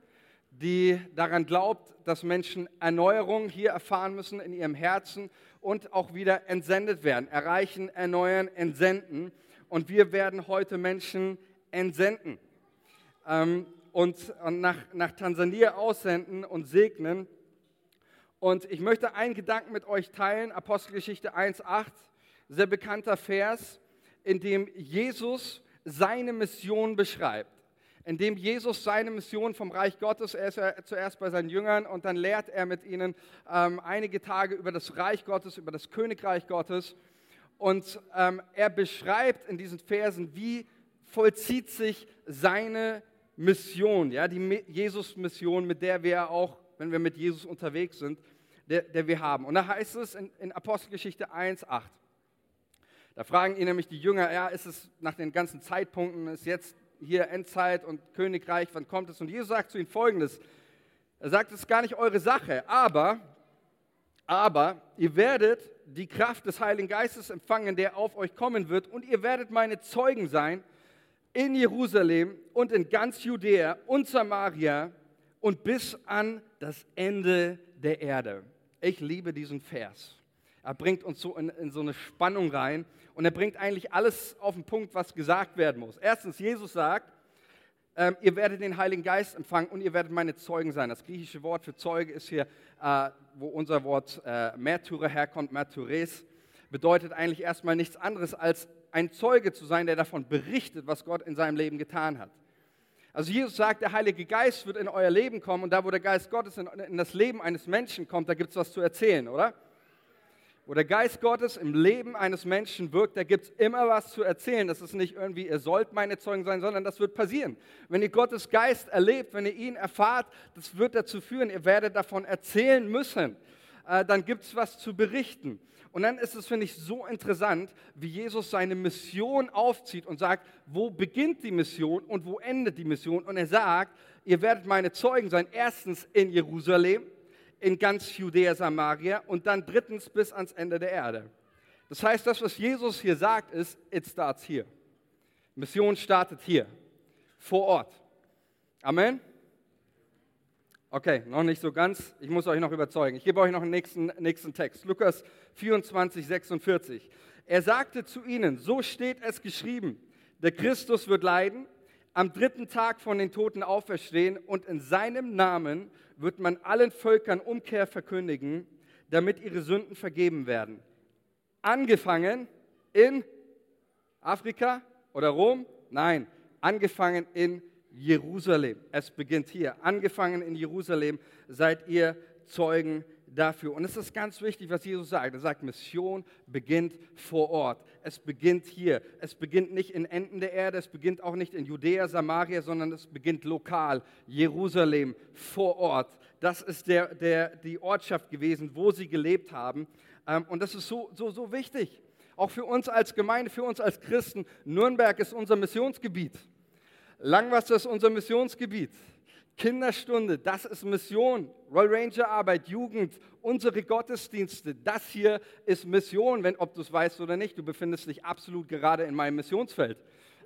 die 0.61 0.99
daran 1.15 1.45
glaubt, 1.45 1.93
dass 2.05 2.23
Menschen 2.23 2.69
Erneuerung 2.79 3.49
hier 3.49 3.71
erfahren 3.71 4.15
müssen 4.15 4.39
in 4.39 4.53
ihrem 4.53 4.73
Herzen 4.73 5.29
und 5.59 5.91
auch 5.93 6.13
wieder 6.13 6.49
entsendet 6.49 7.03
werden. 7.03 7.27
Erreichen, 7.27 7.89
erneuern, 7.89 8.47
entsenden. 8.55 9.31
Und 9.67 9.89
wir 9.89 10.11
werden 10.11 10.47
heute 10.47 10.77
Menschen 10.77 11.37
entsenden 11.71 12.37
ähm, 13.27 13.65
und, 13.91 14.33
nach, 14.49 14.77
nach 14.93 15.11
Tansania 15.11 15.75
aussenden 15.75 16.45
und 16.45 16.65
segnen. 16.65 17.27
Und 18.39 18.65
ich 18.65 18.79
möchte 18.79 19.15
einen 19.15 19.33
Gedanken 19.33 19.73
mit 19.73 19.85
euch 19.87 20.11
teilen, 20.11 20.51
Apostelgeschichte 20.51 21.35
1.8, 21.35 21.87
sehr 22.47 22.67
bekannter 22.67 23.17
Vers, 23.17 23.81
in 24.23 24.39
dem 24.39 24.69
Jesus 24.75 25.63
seine 25.83 26.33
Mission 26.33 26.95
beschreibt. 26.95 27.54
In 28.07 28.19
dem 28.19 28.37
Jesus 28.37 28.83
seine 28.83 29.09
Mission 29.09 29.55
vom 29.55 29.71
Reich 29.71 29.97
Gottes, 29.97 30.35
er 30.35 30.47
ist 30.49 30.57
ja 30.57 30.75
zuerst 30.83 31.17
bei 31.17 31.31
seinen 31.31 31.49
Jüngern 31.49 31.87
und 31.87 32.05
dann 32.05 32.15
lehrt 32.15 32.49
er 32.49 32.67
mit 32.67 32.85
ihnen 32.85 33.15
ähm, 33.51 33.79
einige 33.79 34.21
Tage 34.21 34.53
über 34.53 34.71
das 34.71 34.95
Reich 34.95 35.25
Gottes, 35.25 35.57
über 35.57 35.71
das 35.71 35.89
Königreich 35.89 36.45
Gottes. 36.45 36.95
Und 37.57 37.99
ähm, 38.15 38.43
er 38.53 38.69
beschreibt 38.69 39.49
in 39.49 39.57
diesen 39.57 39.79
Versen, 39.79 40.35
wie 40.35 40.67
vollzieht 41.05 41.71
sich 41.71 42.07
seine 42.27 43.01
Mission, 43.37 44.11
ja, 44.11 44.27
die 44.27 44.63
Jesus-Mission, 44.67 45.65
mit 45.65 45.81
der 45.81 46.03
wir 46.03 46.29
auch, 46.29 46.59
wenn 46.77 46.91
wir 46.91 46.99
mit 46.99 47.17
Jesus 47.17 47.43
unterwegs 47.43 47.97
sind, 47.97 48.19
der, 48.67 48.83
der 48.83 49.07
wir 49.07 49.19
haben. 49.19 49.45
Und 49.45 49.55
da 49.55 49.65
heißt 49.65 49.95
es 49.95 50.13
in, 50.13 50.29
in 50.37 50.51
Apostelgeschichte 50.51 51.33
1,8. 51.33 51.81
Da 53.15 53.23
fragen 53.23 53.55
ihn 53.55 53.65
nämlich 53.65 53.87
die 53.87 53.97
Jünger, 53.97 54.31
ja, 54.31 54.47
ist 54.47 54.67
es 54.67 54.91
nach 54.99 55.15
den 55.15 55.31
ganzen 55.31 55.59
Zeitpunkten, 55.59 56.27
ist 56.27 56.45
jetzt 56.45 56.75
hier 56.99 57.29
Endzeit 57.29 57.83
und 57.85 58.01
Königreich, 58.13 58.69
wann 58.73 58.87
kommt 58.87 59.09
es? 59.09 59.21
Und 59.21 59.29
Jesus 59.29 59.49
sagt 59.49 59.71
zu 59.71 59.77
ihnen 59.77 59.87
folgendes, 59.87 60.39
er 61.19 61.29
sagt, 61.29 61.51
es 61.51 61.61
ist 61.61 61.67
gar 61.67 61.81
nicht 61.81 61.95
eure 61.95 62.19
Sache, 62.19 62.67
aber, 62.67 63.19
aber 64.25 64.81
ihr 64.97 65.15
werdet 65.15 65.59
die 65.85 66.07
Kraft 66.07 66.45
des 66.45 66.59
Heiligen 66.59 66.87
Geistes 66.87 67.29
empfangen, 67.29 67.75
der 67.75 67.97
auf 67.97 68.17
euch 68.17 68.35
kommen 68.35 68.69
wird 68.69 68.87
und 68.87 69.05
ihr 69.05 69.23
werdet 69.23 69.51
meine 69.51 69.79
Zeugen 69.79 70.27
sein 70.27 70.63
in 71.33 71.55
Jerusalem 71.55 72.37
und 72.53 72.71
in 72.71 72.89
ganz 72.89 73.23
Judäa 73.23 73.77
und 73.85 74.07
Samaria 74.07 74.91
und 75.41 75.63
bis 75.63 75.97
an 76.05 76.41
das 76.59 76.85
Ende 76.95 77.59
der 77.75 78.01
Erde. 78.01 78.43
Ich 78.81 78.99
liebe 78.99 79.33
diesen 79.33 79.61
Vers. 79.61 80.15
Er 80.63 80.73
bringt 80.73 81.03
uns 81.03 81.21
so 81.21 81.35
in, 81.37 81.49
in, 81.49 81.71
so 81.71 81.81
eine 81.81 81.93
Spannung 81.93 82.49
rein 82.49 82.85
und 83.15 83.25
er 83.25 83.31
bringt 83.31 83.57
eigentlich 83.57 83.93
alles 83.93 84.35
auf 84.39 84.53
den 84.53 84.63
Punkt, 84.63 84.93
was 84.93 85.13
gesagt 85.13 85.57
werden 85.57 85.79
muss. 85.79 85.97
Erstens, 85.97 86.37
Jesus 86.37 86.73
sagt, 86.73 87.11
ähm, 87.95 88.17
ihr 88.21 88.35
werdet 88.35 88.61
den 88.61 88.75
Heiligen 88.75 89.03
Geist 89.03 89.37
empfangen 89.37 89.69
und 89.69 89.79
ihr 89.79 89.93
werdet 89.93 90.11
meine 90.11 90.35
Zeugen 90.35 90.73
sein. 90.73 90.89
Das 90.89 91.03
griechische 91.03 91.41
Wort 91.41 91.63
für 91.63 91.73
Zeuge 91.75 92.11
ist 92.11 92.27
hier, 92.27 92.45
äh, 92.81 93.09
wo 93.35 93.47
unser 93.47 93.85
Wort 93.85 94.21
äh, 94.25 94.51
Märtyrer 94.57 95.07
herkommt, 95.07 95.53
Märtyres, 95.53 96.25
bedeutet 96.69 97.13
eigentlich 97.13 97.41
erstmal 97.41 97.77
nichts 97.77 97.95
anderes 97.95 98.33
als 98.33 98.67
ein 98.91 99.13
Zeuge 99.13 99.53
zu 99.53 99.65
sein, 99.65 99.85
der 99.85 99.95
davon 99.95 100.27
berichtet, 100.27 100.87
was 100.87 101.05
Gott 101.05 101.21
in 101.21 101.35
seinem 101.35 101.55
Leben 101.55 101.77
getan 101.77 102.19
hat. 102.19 102.29
Also 103.13 103.31
Jesus 103.31 103.55
sagt, 103.55 103.81
der 103.81 103.93
Heilige 103.93 104.25
Geist 104.25 104.67
wird 104.67 104.75
in 104.75 104.89
euer 104.89 105.09
Leben 105.09 105.39
kommen 105.39 105.63
und 105.63 105.69
da, 105.69 105.85
wo 105.85 105.89
der 105.89 106.01
Geist 106.01 106.29
Gottes 106.29 106.57
in, 106.57 106.67
in 106.67 106.97
das 106.97 107.13
Leben 107.13 107.41
eines 107.41 107.65
Menschen 107.65 108.09
kommt, 108.09 108.27
da 108.27 108.33
gibt 108.33 108.49
es 108.49 108.57
was 108.57 108.73
zu 108.73 108.81
erzählen, 108.81 109.29
oder? 109.29 109.53
Wo 110.67 110.73
der 110.73 110.85
Geist 110.85 111.21
Gottes 111.21 111.57
im 111.57 111.75
Leben 111.75 112.15
eines 112.15 112.43
Menschen 112.43 112.91
wirkt, 112.91 113.17
da 113.17 113.23
gibt 113.23 113.45
es 113.45 113.49
immer 113.51 113.87
was 113.87 114.11
zu 114.11 114.23
erzählen. 114.23 114.67
Das 114.67 114.81
ist 114.81 114.95
nicht 114.95 115.13
irgendwie, 115.13 115.47
ihr 115.47 115.59
sollt 115.59 115.93
meine 115.93 116.17
Zeugen 116.17 116.43
sein, 116.43 116.59
sondern 116.59 116.83
das 116.83 116.99
wird 116.99 117.13
passieren. 117.13 117.55
Wenn 117.87 118.01
ihr 118.01 118.09
Gottes 118.09 118.49
Geist 118.49 118.87
erlebt, 118.87 119.35
wenn 119.35 119.45
ihr 119.45 119.53
ihn 119.53 119.75
erfahrt, 119.75 120.25
das 120.55 120.75
wird 120.75 120.95
dazu 120.95 121.21
führen, 121.21 121.51
ihr 121.51 121.65
werdet 121.65 121.95
davon 121.95 122.25
erzählen 122.25 122.87
müssen. 122.87 123.37
Äh, 123.87 124.05
dann 124.05 124.25
gibt 124.25 124.43
es 124.43 124.55
was 124.55 124.79
zu 124.79 124.95
berichten. 124.95 125.59
Und 125.91 126.01
dann 126.01 126.17
ist 126.17 126.35
es, 126.35 126.47
finde 126.47 126.65
ich, 126.65 126.73
so 126.73 127.05
interessant, 127.05 127.71
wie 127.93 128.07
Jesus 128.07 128.49
seine 128.49 128.73
Mission 128.73 129.49
aufzieht 129.49 130.07
und 130.07 130.17
sagt, 130.17 130.45
wo 130.65 130.89
beginnt 130.89 131.43
die 131.43 131.51
Mission 131.51 132.03
und 132.05 132.25
wo 132.25 132.39
endet 132.39 132.77
die 132.79 132.85
Mission? 132.85 133.23
Und 133.23 133.37
er 133.37 133.47
sagt, 133.47 133.95
ihr 134.25 134.41
werdet 134.41 134.65
meine 134.65 134.91
Zeugen 134.91 135.29
sein, 135.29 135.47
erstens 135.51 136.09
in 136.11 136.31
Jerusalem, 136.31 137.03
in 137.59 137.79
ganz 137.79 138.17
Judäa, 138.17 138.55
Samaria 138.55 139.23
und 139.27 139.45
dann 139.47 139.65
drittens 139.65 140.09
bis 140.09 140.31
ans 140.31 140.51
Ende 140.51 140.79
der 140.79 140.91
Erde. 140.91 141.29
Das 141.89 142.01
heißt, 142.03 142.25
das, 142.25 142.41
was 142.41 142.57
Jesus 142.57 142.99
hier 142.99 143.15
sagt, 143.15 143.51
ist, 143.53 143.77
it 143.91 144.05
starts 144.05 144.47
here. 144.47 144.65
Mission 145.55 145.95
startet 145.95 146.41
hier, 146.41 146.65
vor 147.37 147.63
Ort. 147.63 147.93
Amen. 148.81 149.19
Okay, 150.89 151.23
noch 151.27 151.43
nicht 151.43 151.61
so 151.61 151.71
ganz. 151.71 152.15
Ich 152.19 152.29
muss 152.29 152.47
euch 152.47 152.59
noch 152.59 152.71
überzeugen. 152.71 153.17
Ich 153.17 153.23
gebe 153.23 153.39
euch 153.41 153.51
noch 153.51 153.61
einen 153.61 153.71
nächsten, 153.71 154.11
nächsten 154.19 154.53
Text. 154.53 154.85
Lukas 154.85 155.23
24, 155.55 156.25
46. 156.25 157.09
Er 157.45 157.61
sagte 157.61 158.05
zu 158.05 158.23
ihnen, 158.23 158.57
so 158.57 158.81
steht 158.81 159.21
es 159.21 159.41
geschrieben, 159.41 160.01
der 160.39 160.51
Christus 160.51 161.07
wird 161.07 161.23
leiden, 161.23 161.67
am 162.13 162.31
dritten 162.31 162.69
Tag 162.69 163.01
von 163.01 163.17
den 163.17 163.31
Toten 163.31 163.61
auferstehen 163.61 164.37
und 164.37 164.65
in 164.65 164.79
seinem 164.79 165.35
Namen 165.35 165.91
wird 166.17 166.39
man 166.39 166.57
allen 166.63 166.91
Völkern 166.91 167.39
Umkehr 167.39 167.87
verkündigen, 167.87 168.67
damit 169.09 169.39
ihre 169.39 169.61
Sünden 169.61 169.95
vergeben 169.95 170.47
werden. 170.47 170.79
Angefangen 171.61 172.47
in 172.93 173.23
Afrika 174.21 174.81
oder 175.13 175.29
Rom? 175.29 175.65
Nein, 175.89 176.27
angefangen 176.61 177.27
in 177.33 177.61
Jerusalem. 177.91 178.77
Es 178.91 179.11
beginnt 179.11 179.49
hier. 179.49 179.75
Angefangen 179.83 180.41
in 180.41 180.55
Jerusalem 180.55 181.19
seid 181.47 181.87
ihr 181.87 182.15
Zeugen 182.45 183.03
dafür. 183.27 183.73
Und 183.73 183.85
es 183.85 183.97
ist 183.97 184.13
ganz 184.13 184.41
wichtig, 184.41 184.69
was 184.69 184.85
Jesus 184.85 185.09
sagt. 185.09 185.33
Er 185.33 185.39
sagt, 185.39 185.63
Mission 185.63 186.23
beginnt 186.47 186.97
vor 187.15 187.49
Ort. 187.49 187.83
Es 188.03 188.19
beginnt 188.19 188.65
hier. 188.65 189.01
Es 189.19 189.35
beginnt 189.35 189.73
nicht 189.73 189.91
in 189.91 190.05
Enden 190.05 190.39
der 190.39 190.53
Erde, 190.53 190.77
es 190.77 190.87
beginnt 190.87 191.23
auch 191.23 191.35
nicht 191.35 191.53
in 191.53 191.65
Judäa, 191.65 192.07
Samaria, 192.07 192.61
sondern 192.61 192.91
es 192.91 193.07
beginnt 193.07 193.43
lokal. 193.43 194.03
Jerusalem 194.27 195.15
vor 195.33 195.77
Ort. 195.77 196.17
Das 196.39 196.61
ist 196.61 196.87
der, 196.87 197.15
der, 197.15 197.55
die 197.55 197.81
Ortschaft 197.81 198.29
gewesen, 198.29 198.71
wo 198.73 198.91
sie 198.91 199.07
gelebt 199.07 199.51
haben. 199.51 199.87
Ähm, 200.27 200.45
und 200.49 200.61
das 200.61 200.75
ist 200.75 200.87
so, 200.87 201.09
so, 201.13 201.31
so 201.31 201.51
wichtig. 201.51 202.01
Auch 202.35 202.51
für 202.51 202.65
uns 202.65 202.89
als 202.89 203.15
Gemeinde, 203.15 203.49
für 203.49 203.63
uns 203.63 203.79
als 203.79 203.99
Christen. 203.99 204.45
Nürnberg 204.65 205.17
ist 205.19 205.33
unser 205.33 205.55
Missionsgebiet. 205.55 206.33
Langwasser 207.19 207.75
ist 207.75 207.85
unser 207.85 208.09
Missionsgebiet. 208.09 208.91
Kinderstunde, 209.57 210.37
das 210.37 210.65
ist 210.65 210.83
Mission. 210.83 211.49
Royal 211.71 211.95
Ranger 211.95 212.27
Arbeit, 212.27 212.67
Jugend, 212.67 213.19
unsere 213.41 213.83
Gottesdienste, 213.83 214.75
das 214.75 215.07
hier 215.09 215.39
ist 215.65 215.85
Mission, 215.85 216.43
wenn 216.43 216.55
ob 216.57 216.73
du 216.73 216.81
es 216.81 216.91
weißt 216.91 217.21
oder 217.21 217.37
nicht. 217.37 217.57
Du 217.57 217.63
befindest 217.63 218.07
dich 218.07 218.23
absolut 218.25 218.67
gerade 218.67 219.03
in 219.03 219.15
meinem 219.15 219.35
Missionsfeld. 219.35 219.97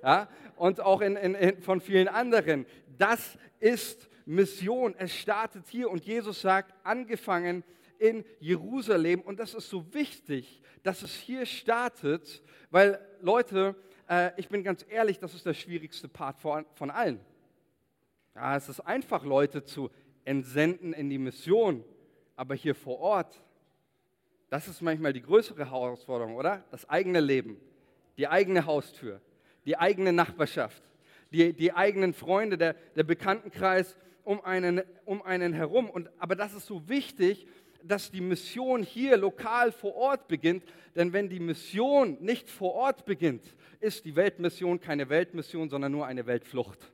Ja? 0.02 0.28
Und 0.56 0.80
auch 0.80 1.00
in, 1.00 1.16
in, 1.16 1.34
in, 1.34 1.60
von 1.60 1.80
vielen 1.80 2.08
anderen. 2.08 2.66
Das 2.98 3.36
ist 3.58 4.08
Mission. 4.26 4.94
Es 4.96 5.14
startet 5.14 5.64
hier 5.68 5.90
und 5.90 6.04
Jesus 6.04 6.40
sagt, 6.40 6.74
angefangen 6.84 7.64
in 7.98 8.24
Jerusalem. 8.38 9.20
Und 9.22 9.40
das 9.40 9.54
ist 9.54 9.68
so 9.68 9.92
wichtig, 9.92 10.62
dass 10.82 11.02
es 11.02 11.14
hier 11.14 11.46
startet, 11.46 12.42
weil 12.70 13.00
Leute, 13.20 13.74
äh, 14.08 14.30
ich 14.36 14.48
bin 14.48 14.62
ganz 14.62 14.86
ehrlich, 14.88 15.18
das 15.18 15.34
ist 15.34 15.46
der 15.46 15.54
schwierigste 15.54 16.08
Part 16.08 16.38
von, 16.38 16.64
von 16.74 16.90
allen. 16.90 17.20
Ja, 18.34 18.56
es 18.56 18.68
ist 18.68 18.80
einfach, 18.80 19.24
Leute 19.24 19.64
zu 19.64 19.90
entsenden 20.24 20.92
in 20.92 21.10
die 21.10 21.18
Mission, 21.18 21.84
aber 22.36 22.54
hier 22.54 22.74
vor 22.74 23.00
Ort, 23.00 23.42
das 24.48 24.68
ist 24.68 24.82
manchmal 24.82 25.12
die 25.12 25.22
größere 25.22 25.70
Herausforderung, 25.70 26.36
oder? 26.36 26.64
Das 26.70 26.88
eigene 26.88 27.20
Leben, 27.20 27.60
die 28.16 28.28
eigene 28.28 28.66
Haustür, 28.66 29.20
die 29.64 29.76
eigene 29.76 30.12
Nachbarschaft, 30.12 30.82
die, 31.32 31.52
die 31.52 31.72
eigenen 31.72 32.14
Freunde, 32.14 32.58
der, 32.58 32.74
der 32.96 33.04
Bekanntenkreis 33.04 33.96
um 34.24 34.44
einen, 34.44 34.82
um 35.04 35.22
einen 35.22 35.52
herum. 35.52 35.88
Und, 35.88 36.10
aber 36.18 36.34
das 36.34 36.54
ist 36.54 36.66
so 36.66 36.88
wichtig, 36.88 37.46
dass 37.82 38.10
die 38.10 38.20
Mission 38.20 38.82
hier 38.82 39.16
lokal 39.16 39.72
vor 39.72 39.94
Ort 39.96 40.28
beginnt, 40.28 40.64
denn 40.94 41.12
wenn 41.12 41.28
die 41.28 41.40
Mission 41.40 42.18
nicht 42.20 42.50
vor 42.50 42.74
Ort 42.74 43.04
beginnt, 43.04 43.56
ist 43.80 44.04
die 44.04 44.16
Weltmission 44.16 44.80
keine 44.80 45.08
Weltmission, 45.08 45.70
sondern 45.70 45.92
nur 45.92 46.06
eine 46.06 46.26
Weltflucht. 46.26 46.92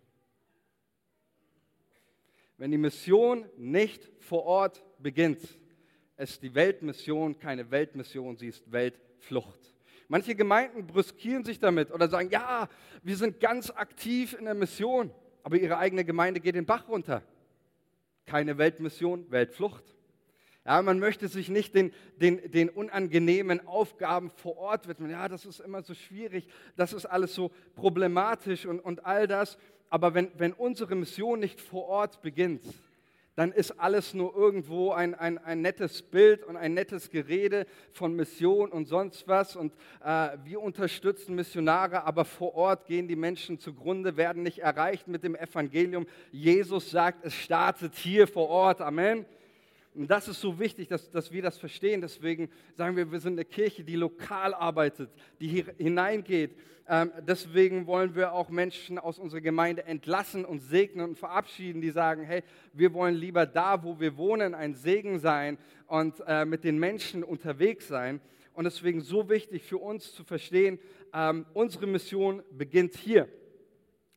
Wenn 2.58 2.70
die 2.70 2.78
Mission 2.78 3.44
nicht 3.56 4.10
vor 4.20 4.44
Ort 4.44 4.82
beginnt, 4.98 5.40
ist 6.16 6.42
die 6.42 6.54
Weltmission 6.54 7.38
keine 7.38 7.70
Weltmission, 7.70 8.36
sie 8.36 8.48
ist 8.48 8.70
Weltflucht. 8.72 9.74
Manche 10.08 10.34
Gemeinden 10.34 10.86
brüskieren 10.86 11.44
sich 11.44 11.58
damit 11.58 11.92
oder 11.92 12.08
sagen, 12.08 12.30
ja, 12.30 12.68
wir 13.02 13.16
sind 13.16 13.40
ganz 13.40 13.70
aktiv 13.70 14.34
in 14.38 14.46
der 14.46 14.54
Mission, 14.54 15.10
aber 15.42 15.56
ihre 15.56 15.78
eigene 15.78 16.04
Gemeinde 16.04 16.40
geht 16.40 16.54
den 16.54 16.64
Bach 16.64 16.88
runter. 16.88 17.22
Keine 18.24 18.56
Weltmission, 18.56 19.30
Weltflucht. 19.30 19.84
Ja, 20.64 20.82
man 20.82 20.98
möchte 20.98 21.28
sich 21.28 21.48
nicht 21.48 21.74
den, 21.74 21.92
den, 22.16 22.50
den 22.50 22.68
unangenehmen 22.68 23.64
Aufgaben 23.68 24.30
vor 24.30 24.56
Ort 24.56 24.88
widmen. 24.88 25.10
Ja, 25.10 25.28
das 25.28 25.44
ist 25.44 25.60
immer 25.60 25.82
so 25.82 25.94
schwierig, 25.94 26.48
das 26.74 26.92
ist 26.92 27.06
alles 27.06 27.34
so 27.34 27.52
problematisch 27.76 28.66
und, 28.66 28.80
und 28.80 29.04
all 29.04 29.28
das. 29.28 29.58
Aber 29.90 30.14
wenn, 30.14 30.30
wenn 30.36 30.52
unsere 30.52 30.94
Mission 30.94 31.40
nicht 31.40 31.60
vor 31.60 31.86
Ort 31.86 32.22
beginnt, 32.22 32.62
dann 33.36 33.52
ist 33.52 33.78
alles 33.78 34.14
nur 34.14 34.34
irgendwo 34.34 34.92
ein, 34.92 35.14
ein, 35.14 35.36
ein 35.36 35.60
nettes 35.60 36.00
Bild 36.02 36.42
und 36.42 36.56
ein 36.56 36.72
nettes 36.72 37.10
Gerede 37.10 37.66
von 37.92 38.16
Mission 38.16 38.72
und 38.72 38.86
sonst 38.86 39.28
was. 39.28 39.56
Und 39.56 39.74
äh, 40.02 40.38
wir 40.44 40.62
unterstützen 40.62 41.34
Missionare, 41.34 42.04
aber 42.04 42.24
vor 42.24 42.54
Ort 42.54 42.86
gehen 42.86 43.08
die 43.08 43.16
Menschen 43.16 43.58
zugrunde, 43.58 44.16
werden 44.16 44.42
nicht 44.42 44.60
erreicht 44.60 45.06
mit 45.06 45.22
dem 45.22 45.36
Evangelium. 45.36 46.06
Jesus 46.32 46.90
sagt, 46.90 47.26
es 47.26 47.34
startet 47.34 47.94
hier 47.94 48.26
vor 48.26 48.48
Ort. 48.48 48.80
Amen. 48.80 49.26
Und 49.96 50.10
das 50.10 50.28
ist 50.28 50.40
so 50.40 50.58
wichtig, 50.58 50.88
dass, 50.88 51.10
dass 51.10 51.32
wir 51.32 51.40
das 51.40 51.56
verstehen. 51.56 52.02
Deswegen 52.02 52.50
sagen 52.74 52.96
wir, 52.96 53.10
wir 53.10 53.18
sind 53.18 53.32
eine 53.32 53.46
Kirche, 53.46 53.82
die 53.82 53.96
lokal 53.96 54.52
arbeitet, 54.52 55.10
die 55.40 55.48
hier 55.48 55.74
hineingeht. 55.78 56.54
Ähm, 56.86 57.10
deswegen 57.26 57.86
wollen 57.86 58.14
wir 58.14 58.32
auch 58.32 58.50
Menschen 58.50 58.98
aus 58.98 59.18
unserer 59.18 59.40
Gemeinde 59.40 59.84
entlassen 59.84 60.44
und 60.44 60.60
segnen 60.60 61.08
und 61.08 61.18
verabschieden, 61.18 61.80
die 61.80 61.90
sagen, 61.90 62.24
hey, 62.24 62.42
wir 62.74 62.92
wollen 62.92 63.14
lieber 63.14 63.46
da, 63.46 63.82
wo 63.82 63.98
wir 63.98 64.16
wohnen, 64.18 64.54
ein 64.54 64.74
Segen 64.74 65.18
sein 65.18 65.56
und 65.86 66.22
äh, 66.26 66.44
mit 66.44 66.62
den 66.62 66.78
Menschen 66.78 67.24
unterwegs 67.24 67.88
sein. 67.88 68.20
Und 68.52 68.64
deswegen 68.64 69.00
so 69.00 69.28
wichtig 69.28 69.62
für 69.62 69.78
uns 69.78 70.12
zu 70.14 70.24
verstehen, 70.24 70.78
ähm, 71.14 71.46
unsere 71.54 71.86
Mission 71.86 72.42
beginnt 72.50 72.96
hier. 72.96 73.28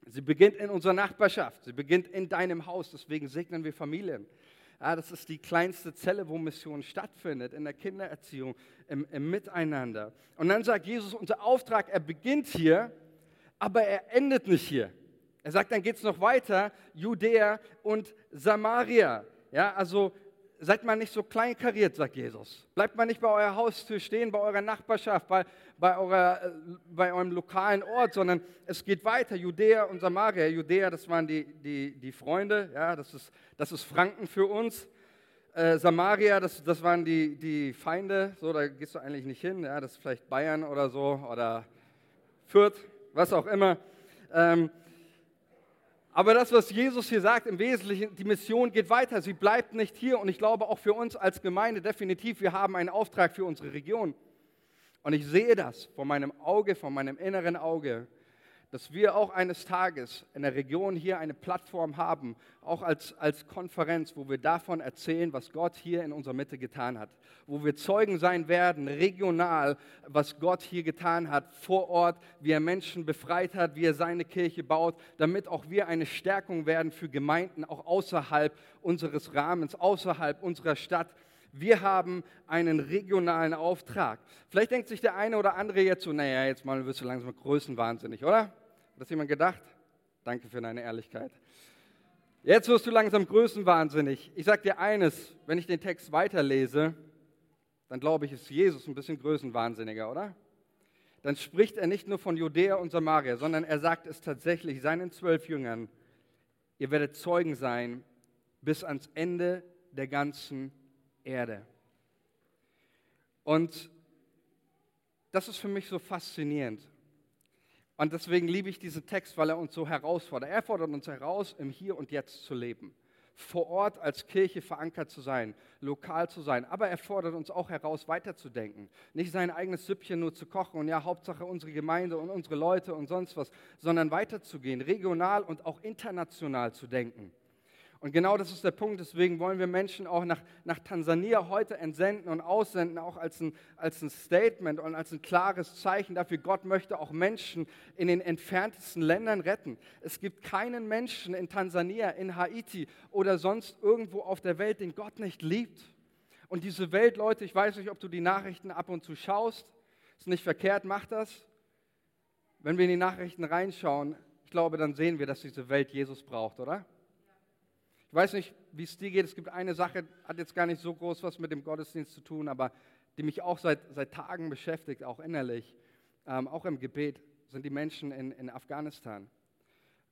Sie 0.05 0.21
beginnt 0.21 0.55
in 0.55 0.69
unserer 0.69 0.93
Nachbarschaft, 0.93 1.63
sie 1.63 1.73
beginnt 1.73 2.07
in 2.07 2.27
deinem 2.27 2.65
Haus. 2.65 2.91
Deswegen 2.91 3.29
segnen 3.29 3.63
wir 3.63 3.73
Familien. 3.73 4.25
Ja, 4.81 4.95
das 4.95 5.11
ist 5.11 5.27
die 5.27 5.37
kleinste 5.37 5.93
Zelle, 5.93 6.27
wo 6.29 6.37
Mission 6.37 6.81
stattfindet, 6.81 7.53
in 7.53 7.65
der 7.65 7.73
Kindererziehung, 7.73 8.55
im, 8.87 9.05
im 9.11 9.29
Miteinander. 9.29 10.13
Und 10.37 10.47
dann 10.47 10.63
sagt 10.63 10.87
Jesus, 10.87 11.13
unser 11.13 11.43
Auftrag, 11.43 11.89
er 11.89 11.99
beginnt 11.99 12.47
hier, 12.47 12.91
aber 13.57 13.83
er 13.83 14.15
endet 14.15 14.47
nicht 14.47 14.67
hier. 14.67 14.93
Er 15.43 15.51
sagt, 15.51 15.71
dann 15.71 15.81
geht 15.81 15.97
es 15.97 16.03
noch 16.03 16.21
weiter, 16.21 16.71
Judäa 16.93 17.59
und 17.83 18.13
Samaria. 18.31 19.25
Ja, 19.51 19.73
also 19.73 20.13
seid 20.59 20.83
mal 20.83 20.95
nicht 20.95 21.13
so 21.13 21.23
kleinkariert, 21.23 21.95
sagt 21.95 22.15
Jesus. 22.15 22.67
Bleibt 22.75 22.95
mal 22.95 23.05
nicht 23.05 23.21
bei 23.21 23.29
eurer 23.29 23.55
Haustür 23.55 23.99
stehen, 23.99 24.31
bei 24.31 24.39
eurer 24.39 24.61
Nachbarschaft, 24.61 25.27
bei, 25.27 25.45
bei, 25.77 25.97
eurer, 25.97 26.43
äh, 26.43 26.51
bei 26.91 27.13
eurem 27.13 27.31
lokalen 27.31 27.83
Ort, 27.83 28.13
sondern 28.13 28.41
es 28.65 28.83
geht 28.83 29.03
weiter. 29.05 29.35
Judäa 29.35 29.83
und 29.83 29.99
Samaria. 29.99 30.47
Judäa, 30.47 30.89
das 30.89 31.07
waren 31.07 31.25
die, 31.25 31.45
die, 31.45 31.97
die 31.99 32.11
Freunde, 32.11 32.69
ja, 32.73 32.95
das, 32.95 33.13
ist, 33.13 33.31
das 33.57 33.71
ist 33.71 33.83
Franken 33.83 34.27
für 34.27 34.45
uns. 34.45 34.87
Äh, 35.53 35.77
Samaria, 35.77 36.39
das, 36.39 36.63
das 36.63 36.83
waren 36.83 37.03
die, 37.03 37.35
die 37.35 37.73
Feinde, 37.73 38.35
so, 38.39 38.53
da 38.53 38.67
gehst 38.67 38.95
du 38.95 38.99
eigentlich 38.99 39.25
nicht 39.25 39.41
hin, 39.41 39.63
ja, 39.63 39.79
das 39.81 39.93
ist 39.93 39.97
vielleicht 39.97 40.29
Bayern 40.29 40.63
oder 40.63 40.89
so 40.89 41.25
oder 41.29 41.65
Fürth, 42.45 42.77
was 43.13 43.33
auch 43.33 43.47
immer. 43.47 43.77
Ähm, 44.33 44.69
aber 46.19 46.33
das, 46.33 46.51
was 46.51 46.69
Jesus 46.69 47.07
hier 47.07 47.21
sagt, 47.21 47.47
im 47.47 47.57
Wesentlichen, 47.59 48.13
die 48.13 48.25
Mission 48.25 48.73
geht 48.73 48.89
weiter. 48.89 49.21
Sie 49.21 49.31
bleibt 49.31 49.73
nicht 49.73 49.95
hier. 49.95 50.19
Und 50.19 50.27
ich 50.27 50.37
glaube 50.37 50.67
auch 50.67 50.77
für 50.77 50.91
uns 50.91 51.15
als 51.15 51.41
Gemeinde 51.41 51.81
definitiv, 51.81 52.41
wir 52.41 52.51
haben 52.51 52.75
einen 52.75 52.89
Auftrag 52.89 53.33
für 53.33 53.45
unsere 53.45 53.71
Region. 53.71 54.13
Und 55.01 55.13
ich 55.13 55.25
sehe 55.25 55.55
das 55.55 55.85
vor 55.95 56.03
meinem 56.03 56.33
Auge, 56.41 56.75
vor 56.75 56.89
meinem 56.89 57.17
inneren 57.17 57.55
Auge, 57.55 58.05
dass 58.71 58.93
wir 58.93 59.15
auch 59.15 59.31
eines 59.31 59.65
Tages 59.65 60.25
in 60.35 60.43
der 60.43 60.53
Region 60.53 60.95
hier 60.95 61.17
eine 61.17 61.33
Plattform 61.33 61.97
haben, 61.97 62.35
auch 62.61 62.83
als, 62.83 63.17
als 63.17 63.47
Konferenz, 63.47 64.15
wo 64.15 64.29
wir 64.29 64.37
davon 64.37 64.79
erzählen, 64.79 65.33
was 65.33 65.51
Gott 65.51 65.75
hier 65.75 66.03
in 66.03 66.13
unserer 66.13 66.35
Mitte 66.35 66.59
getan 66.59 66.99
hat. 66.99 67.09
Wo 67.47 67.63
wir 67.63 67.75
Zeugen 67.75 68.19
sein 68.19 68.47
werden, 68.47 68.87
regional, 68.87 69.75
was 70.07 70.39
Gott 70.39 70.61
hier 70.61 70.83
getan 70.83 71.31
hat, 71.31 71.55
vor 71.55 71.89
Ort, 71.89 72.19
wie 72.41 72.51
er 72.51 72.59
Menschen 72.59 73.05
befreit 73.05 73.55
hat, 73.55 73.75
wie 73.75 73.85
er 73.85 73.95
seine 73.95 74.23
Kirche 74.23 74.63
baut, 74.63 74.95
damit 75.17 75.47
auch 75.47 75.67
wir 75.69 75.87
eine 75.87 76.05
Stärkung 76.05 76.67
werden 76.67 76.91
für 76.91 77.09
Gemeinden, 77.09 77.65
auch 77.65 77.87
außerhalb 77.87 78.55
unseres 78.83 79.33
Rahmens, 79.33 79.73
außerhalb 79.73 80.43
unserer 80.43 80.75
Stadt 80.75 81.07
wir 81.51 81.81
haben 81.81 82.23
einen 82.47 82.79
regionalen 82.79 83.53
Auftrag. 83.53 84.19
Vielleicht 84.49 84.71
denkt 84.71 84.87
sich 84.87 85.01
der 85.01 85.15
eine 85.15 85.37
oder 85.37 85.55
andere 85.55 85.81
jetzt 85.81 86.03
so, 86.03 86.13
naja, 86.13 86.45
jetzt 86.45 86.65
mal 86.65 86.85
wirst 86.85 87.01
du 87.01 87.05
langsam 87.05 87.35
größenwahnsinnig, 87.35 88.23
oder? 88.23 88.43
Hat 88.43 88.53
das 88.97 89.09
jemand 89.09 89.29
gedacht? 89.29 89.61
Danke 90.23 90.49
für 90.49 90.61
deine 90.61 90.81
Ehrlichkeit. 90.81 91.31
Jetzt 92.43 92.69
wirst 92.69 92.85
du 92.85 92.91
langsam 92.91 93.25
größenwahnsinnig. 93.25 94.31
Ich 94.35 94.45
sage 94.45 94.61
dir 94.61 94.79
eines, 94.79 95.33
wenn 95.45 95.57
ich 95.57 95.65
den 95.65 95.81
Text 95.81 96.11
weiterlese, 96.11 96.93
dann 97.89 97.99
glaube 97.99 98.25
ich, 98.25 98.31
ist 98.31 98.49
Jesus 98.49 98.87
ein 98.87 98.95
bisschen 98.95 99.19
größenwahnsinniger, 99.19 100.09
oder? 100.09 100.35
Dann 101.21 101.35
spricht 101.35 101.77
er 101.77 101.87
nicht 101.87 102.07
nur 102.07 102.17
von 102.17 102.37
Judäa 102.37 102.75
und 102.75 102.91
Samaria, 102.91 103.35
sondern 103.35 103.63
er 103.63 103.79
sagt 103.79 104.07
es 104.07 104.21
tatsächlich 104.21 104.81
seinen 104.81 105.11
zwölf 105.11 105.49
Jüngern, 105.49 105.89
ihr 106.77 106.91
werdet 106.91 107.17
Zeugen 107.17 107.55
sein 107.55 108.03
bis 108.61 108.83
ans 108.83 109.09
Ende 109.15 109.63
der 109.91 110.07
ganzen 110.07 110.71
Erde. 111.29 111.65
Und 113.43 113.89
das 115.31 115.47
ist 115.47 115.57
für 115.57 115.67
mich 115.67 115.87
so 115.87 115.99
faszinierend. 115.99 116.81
Und 117.97 118.13
deswegen 118.13 118.47
liebe 118.47 118.69
ich 118.69 118.79
diesen 118.79 119.05
Text, 119.05 119.37
weil 119.37 119.49
er 119.49 119.57
uns 119.57 119.73
so 119.73 119.87
herausfordert. 119.87 120.49
Er 120.49 120.61
fordert 120.61 120.89
uns 120.89 121.07
heraus, 121.07 121.55
im 121.57 121.69
Hier 121.69 121.97
und 121.97 122.11
Jetzt 122.11 122.43
zu 122.45 122.53
leben, 122.53 122.95
vor 123.35 123.67
Ort 123.67 123.99
als 123.99 124.25
Kirche 124.25 124.61
verankert 124.61 125.11
zu 125.11 125.21
sein, 125.21 125.53
lokal 125.81 126.29
zu 126.29 126.41
sein. 126.41 126.65
Aber 126.65 126.87
er 126.87 126.97
fordert 126.97 127.35
uns 127.35 127.51
auch 127.51 127.69
heraus, 127.69 128.07
weiterzudenken. 128.07 128.89
Nicht 129.13 129.31
sein 129.31 129.51
eigenes 129.51 129.85
Süppchen 129.85 130.19
nur 130.19 130.33
zu 130.33 130.45
kochen 130.45 130.79
und 130.79 130.87
ja, 130.87 131.03
Hauptsache 131.03 131.45
unsere 131.45 131.73
Gemeinde 131.73 132.17
und 132.17 132.29
unsere 132.29 132.55
Leute 132.55 132.95
und 132.95 133.07
sonst 133.07 133.35
was, 133.37 133.51
sondern 133.79 134.11
weiterzugehen, 134.11 134.81
regional 134.81 135.43
und 135.43 135.65
auch 135.65 135.81
international 135.81 136.73
zu 136.73 136.87
denken. 136.87 137.33
Und 138.01 138.13
genau 138.13 138.37
das 138.37 138.49
ist 138.51 138.63
der 138.63 138.71
Punkt, 138.71 139.01
deswegen 139.01 139.39
wollen 139.39 139.59
wir 139.59 139.67
Menschen 139.67 140.07
auch 140.07 140.23
nach, 140.23 140.41
nach 140.63 140.79
Tansania 140.79 141.49
heute 141.49 141.77
entsenden 141.77 142.29
und 142.29 142.39
aussenden, 142.39 142.97
auch 142.97 143.17
als 143.17 143.41
ein, 143.41 143.53
als 143.75 144.01
ein 144.01 144.09
Statement 144.09 144.79
und 144.79 144.95
als 144.95 145.11
ein 145.11 145.21
klares 145.21 145.81
Zeichen 145.81 146.15
dafür, 146.15 146.37
Gott 146.37 146.63
möchte 146.63 146.97
auch 146.97 147.11
Menschen 147.11 147.67
in 147.97 148.07
den 148.07 148.21
entferntesten 148.21 149.01
Ländern 149.01 149.41
retten. 149.41 149.77
Es 149.99 150.21
gibt 150.21 150.43
keinen 150.43 150.87
Menschen 150.87 151.33
in 151.33 151.49
Tansania, 151.49 152.11
in 152.11 152.37
Haiti 152.37 152.87
oder 153.11 153.37
sonst 153.37 153.77
irgendwo 153.81 154.21
auf 154.21 154.39
der 154.39 154.57
Welt, 154.59 154.79
den 154.79 154.95
Gott 154.95 155.19
nicht 155.19 155.41
liebt. 155.41 155.81
Und 156.47 156.63
diese 156.63 156.93
Welt, 156.93 157.17
Leute, 157.17 157.43
ich 157.43 157.53
weiß 157.53 157.75
nicht, 157.75 157.89
ob 157.89 157.99
du 157.99 158.07
die 158.07 158.21
Nachrichten 158.21 158.71
ab 158.71 158.87
und 158.87 159.03
zu 159.03 159.13
schaust, 159.13 159.67
ist 160.17 160.27
nicht 160.27 160.43
verkehrt, 160.43 160.85
mach 160.85 161.05
das. 161.05 161.45
Wenn 162.59 162.77
wir 162.77 162.85
in 162.85 162.91
die 162.91 162.97
Nachrichten 162.97 163.43
reinschauen, 163.43 164.15
ich 164.45 164.51
glaube, 164.51 164.77
dann 164.77 164.93
sehen 164.93 165.19
wir, 165.19 165.25
dass 165.25 165.41
diese 165.41 165.67
Welt 165.67 165.91
Jesus 165.91 166.23
braucht, 166.23 166.61
oder? 166.61 166.85
Ich 168.11 168.15
weiß 168.15 168.33
nicht, 168.33 168.55
wie 168.71 168.83
es 168.83 168.97
dir 168.97 169.11
geht. 169.11 169.25
Es 169.25 169.35
gibt 169.35 169.49
eine 169.49 169.75
Sache, 169.75 170.03
hat 170.23 170.39
jetzt 170.39 170.55
gar 170.55 170.65
nicht 170.65 170.81
so 170.81 170.95
groß 170.95 171.21
was 171.21 171.37
mit 171.37 171.51
dem 171.51 171.63
Gottesdienst 171.63 172.11
zu 172.11 172.21
tun, 172.21 172.47
aber 172.47 172.71
die 173.17 173.23
mich 173.23 173.43
auch 173.43 173.59
seit, 173.59 173.79
seit 173.93 174.11
Tagen 174.11 174.49
beschäftigt, 174.49 175.03
auch 175.03 175.19
innerlich, 175.19 175.75
ähm, 176.25 176.47
auch 176.47 176.65
im 176.65 176.79
Gebet, 176.79 177.21
sind 177.49 177.63
die 177.65 177.69
Menschen 177.69 178.11
in, 178.11 178.31
in 178.31 178.49
Afghanistan. 178.49 179.29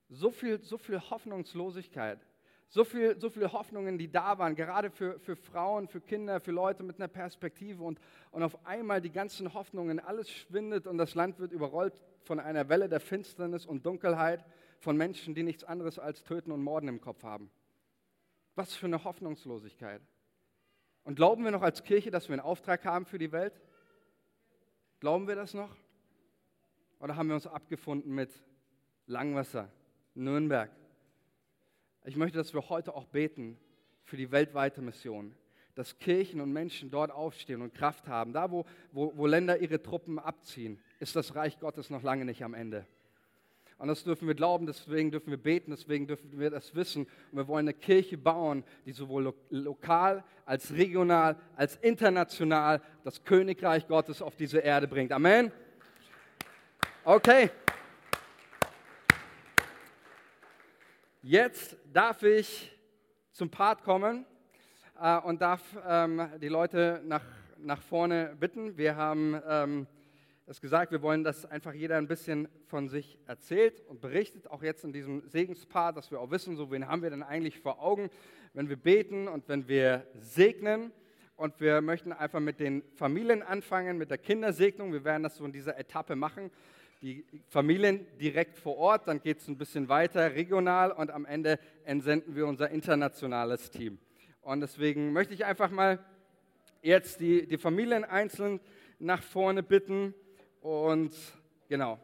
So 0.09 0.29
viel, 0.29 0.61
so 0.61 0.77
viel 0.77 0.99
Hoffnungslosigkeit, 1.09 2.19
so 2.67 2.83
viel, 2.83 3.19
so 3.19 3.31
viele 3.31 3.51
Hoffnungen, 3.51 3.97
die 3.97 4.11
da 4.11 4.37
waren, 4.37 4.55
gerade 4.55 4.91
für, 4.91 5.19
für 5.19 5.35
Frauen, 5.35 5.87
für 5.87 5.99
Kinder, 5.99 6.39
für 6.39 6.51
Leute 6.51 6.83
mit 6.83 6.97
einer 6.97 7.07
Perspektive. 7.07 7.83
Und, 7.83 7.99
und 8.29 8.43
auf 8.43 8.63
einmal 8.63 9.01
die 9.01 9.11
ganzen 9.11 9.55
Hoffnungen, 9.55 9.99
alles 9.99 10.29
schwindet 10.29 10.85
und 10.85 10.99
das 10.99 11.15
Land 11.15 11.39
wird 11.39 11.51
überrollt 11.51 11.99
von 12.25 12.39
einer 12.39 12.69
Welle 12.69 12.89
der 12.89 12.99
Finsternis 12.99 13.65
und 13.65 13.87
Dunkelheit 13.87 14.45
von 14.79 14.97
Menschen, 14.97 15.33
die 15.33 15.41
nichts 15.41 15.63
anderes 15.63 15.97
als 15.97 16.23
Töten 16.23 16.51
und 16.51 16.61
Morden 16.61 16.89
im 16.89 17.01
Kopf 17.01 17.23
haben. 17.23 17.49
Was 18.57 18.73
für 18.73 18.87
eine 18.87 19.03
Hoffnungslosigkeit. 19.03 20.01
Und 21.03 21.13
glauben 21.13 21.43
wir 21.43 21.51
noch 21.51 21.61
als 21.61 21.83
Kirche, 21.83 22.09
dass 22.09 22.27
wir 22.27 22.33
einen 22.33 22.41
Auftrag 22.41 22.83
haben 22.85 23.05
für 23.05 23.19
die 23.19 23.31
Welt? 23.31 23.53
Glauben 24.99 25.27
wir 25.27 25.35
das 25.35 25.53
noch? 25.53 25.69
Oder 26.99 27.15
haben 27.15 27.27
wir 27.27 27.35
uns 27.35 27.45
abgefunden 27.45 28.15
mit 28.15 28.31
Langwasser, 29.05 29.71
Nürnberg? 30.15 30.71
Ich 32.05 32.15
möchte, 32.15 32.39
dass 32.39 32.51
wir 32.55 32.67
heute 32.67 32.95
auch 32.95 33.05
beten 33.05 33.59
für 34.05 34.17
die 34.17 34.31
weltweite 34.31 34.81
Mission, 34.81 35.35
dass 35.75 35.99
Kirchen 35.99 36.41
und 36.41 36.51
Menschen 36.51 36.89
dort 36.89 37.11
aufstehen 37.11 37.61
und 37.61 37.75
Kraft 37.75 38.07
haben. 38.07 38.33
Da, 38.33 38.49
wo, 38.49 38.65
wo, 38.91 39.15
wo 39.15 39.27
Länder 39.27 39.59
ihre 39.59 39.83
Truppen 39.83 40.17
abziehen, 40.17 40.81
ist 40.97 41.15
das 41.15 41.35
Reich 41.35 41.59
Gottes 41.59 41.91
noch 41.91 42.01
lange 42.01 42.25
nicht 42.25 42.43
am 42.43 42.55
Ende. 42.55 42.87
Und 43.77 43.89
das 43.89 44.03
dürfen 44.03 44.27
wir 44.27 44.33
glauben, 44.33 44.65
deswegen 44.65 45.11
dürfen 45.11 45.29
wir 45.29 45.37
beten, 45.37 45.69
deswegen 45.69 46.07
dürfen 46.07 46.39
wir 46.39 46.49
das 46.49 46.73
wissen. 46.73 47.03
Und 47.31 47.37
wir 47.37 47.47
wollen 47.47 47.65
eine 47.65 47.73
Kirche 47.73 48.17
bauen, 48.17 48.63
die 48.85 48.91
sowohl 48.91 49.23
lo 49.23 49.33
lokal 49.49 50.23
als 50.45 50.73
regional 50.73 51.35
als 51.55 51.75
international 51.77 52.81
das 53.03 53.23
Königreich 53.23 53.87
Gottes 53.87 54.21
auf 54.21 54.35
diese 54.35 54.59
Erde 54.59 54.87
bringt. 54.87 55.11
Amen. 55.11 55.51
Okay. 57.03 57.51
Jetzt 61.21 61.77
darf 61.93 62.23
ich 62.23 62.71
zum 63.31 63.51
Part 63.51 63.83
kommen 63.83 64.25
äh, 64.99 65.17
und 65.19 65.41
darf 65.41 65.61
ähm, 65.87 66.29
die 66.41 66.47
Leute 66.47 67.01
nach, 67.05 67.23
nach 67.57 67.81
vorne 67.81 68.35
bitten. 68.39 68.75
Wir 68.77 68.95
haben 68.95 69.39
ähm, 69.47 69.87
es 70.49 70.61
gesagt, 70.61 70.93
wir 70.93 71.01
wollen, 71.01 71.25
dass 71.25 71.45
einfach 71.45 71.73
jeder 71.73 71.97
ein 71.97 72.07
bisschen 72.07 72.47
von 72.67 72.87
sich 72.87 73.19
erzählt 73.25 73.83
und 73.87 73.99
berichtet, 73.99 74.49
auch 74.49 74.63
jetzt 74.63 74.85
in 74.85 74.93
diesem 74.93 75.27
Segenspaar, 75.27 75.91
dass 75.91 76.09
wir 76.09 76.21
auch 76.21 76.31
wissen, 76.31 76.55
so 76.55 76.71
wen 76.71 76.87
haben 76.87 77.01
wir 77.01 77.09
denn 77.09 77.21
eigentlich 77.21 77.59
vor 77.59 77.81
Augen, 77.81 78.09
wenn 78.53 78.69
wir 78.69 78.77
beten 78.77 79.27
und 79.27 79.49
wenn 79.49 79.67
wir 79.67 80.07
segnen. 80.15 80.91
Und 81.35 81.59
wir 81.59 81.81
möchten 81.81 82.13
einfach 82.13 82.39
mit 82.39 82.59
den 82.59 82.81
Familien 82.95 83.43
anfangen, 83.43 83.97
mit 83.97 84.09
der 84.09 84.17
Kindersegnung. 84.17 84.93
Wir 84.93 85.03
werden 85.03 85.21
das 85.21 85.35
so 85.35 85.45
in 85.45 85.51
dieser 85.51 85.77
Etappe 85.77 86.15
machen. 86.15 86.49
Die 87.01 87.25
Familien 87.49 88.07
direkt 88.17 88.57
vor 88.57 88.77
Ort, 88.77 89.07
dann 89.07 89.21
geht 89.21 89.39
es 89.39 89.47
ein 89.47 89.57
bisschen 89.57 89.87
weiter 89.89 90.33
regional 90.33 90.91
und 90.91 91.11
am 91.11 91.25
Ende 91.25 91.59
entsenden 91.83 92.35
wir 92.35 92.47
unser 92.47 92.71
internationales 92.71 93.69
Team. 93.69 93.99
Und 94.41 94.61
deswegen 94.61 95.11
möchte 95.11 95.33
ich 95.33 95.45
einfach 95.45 95.69
mal 95.69 95.99
jetzt 96.81 97.19
die, 97.19 97.45
die 97.45 97.57
Familien 97.57 98.03
einzeln 98.05 98.61
nach 98.97 99.21
vorne 99.21 99.61
bitten. 99.61 100.15
Und 100.67 101.15
genau, 101.69 101.97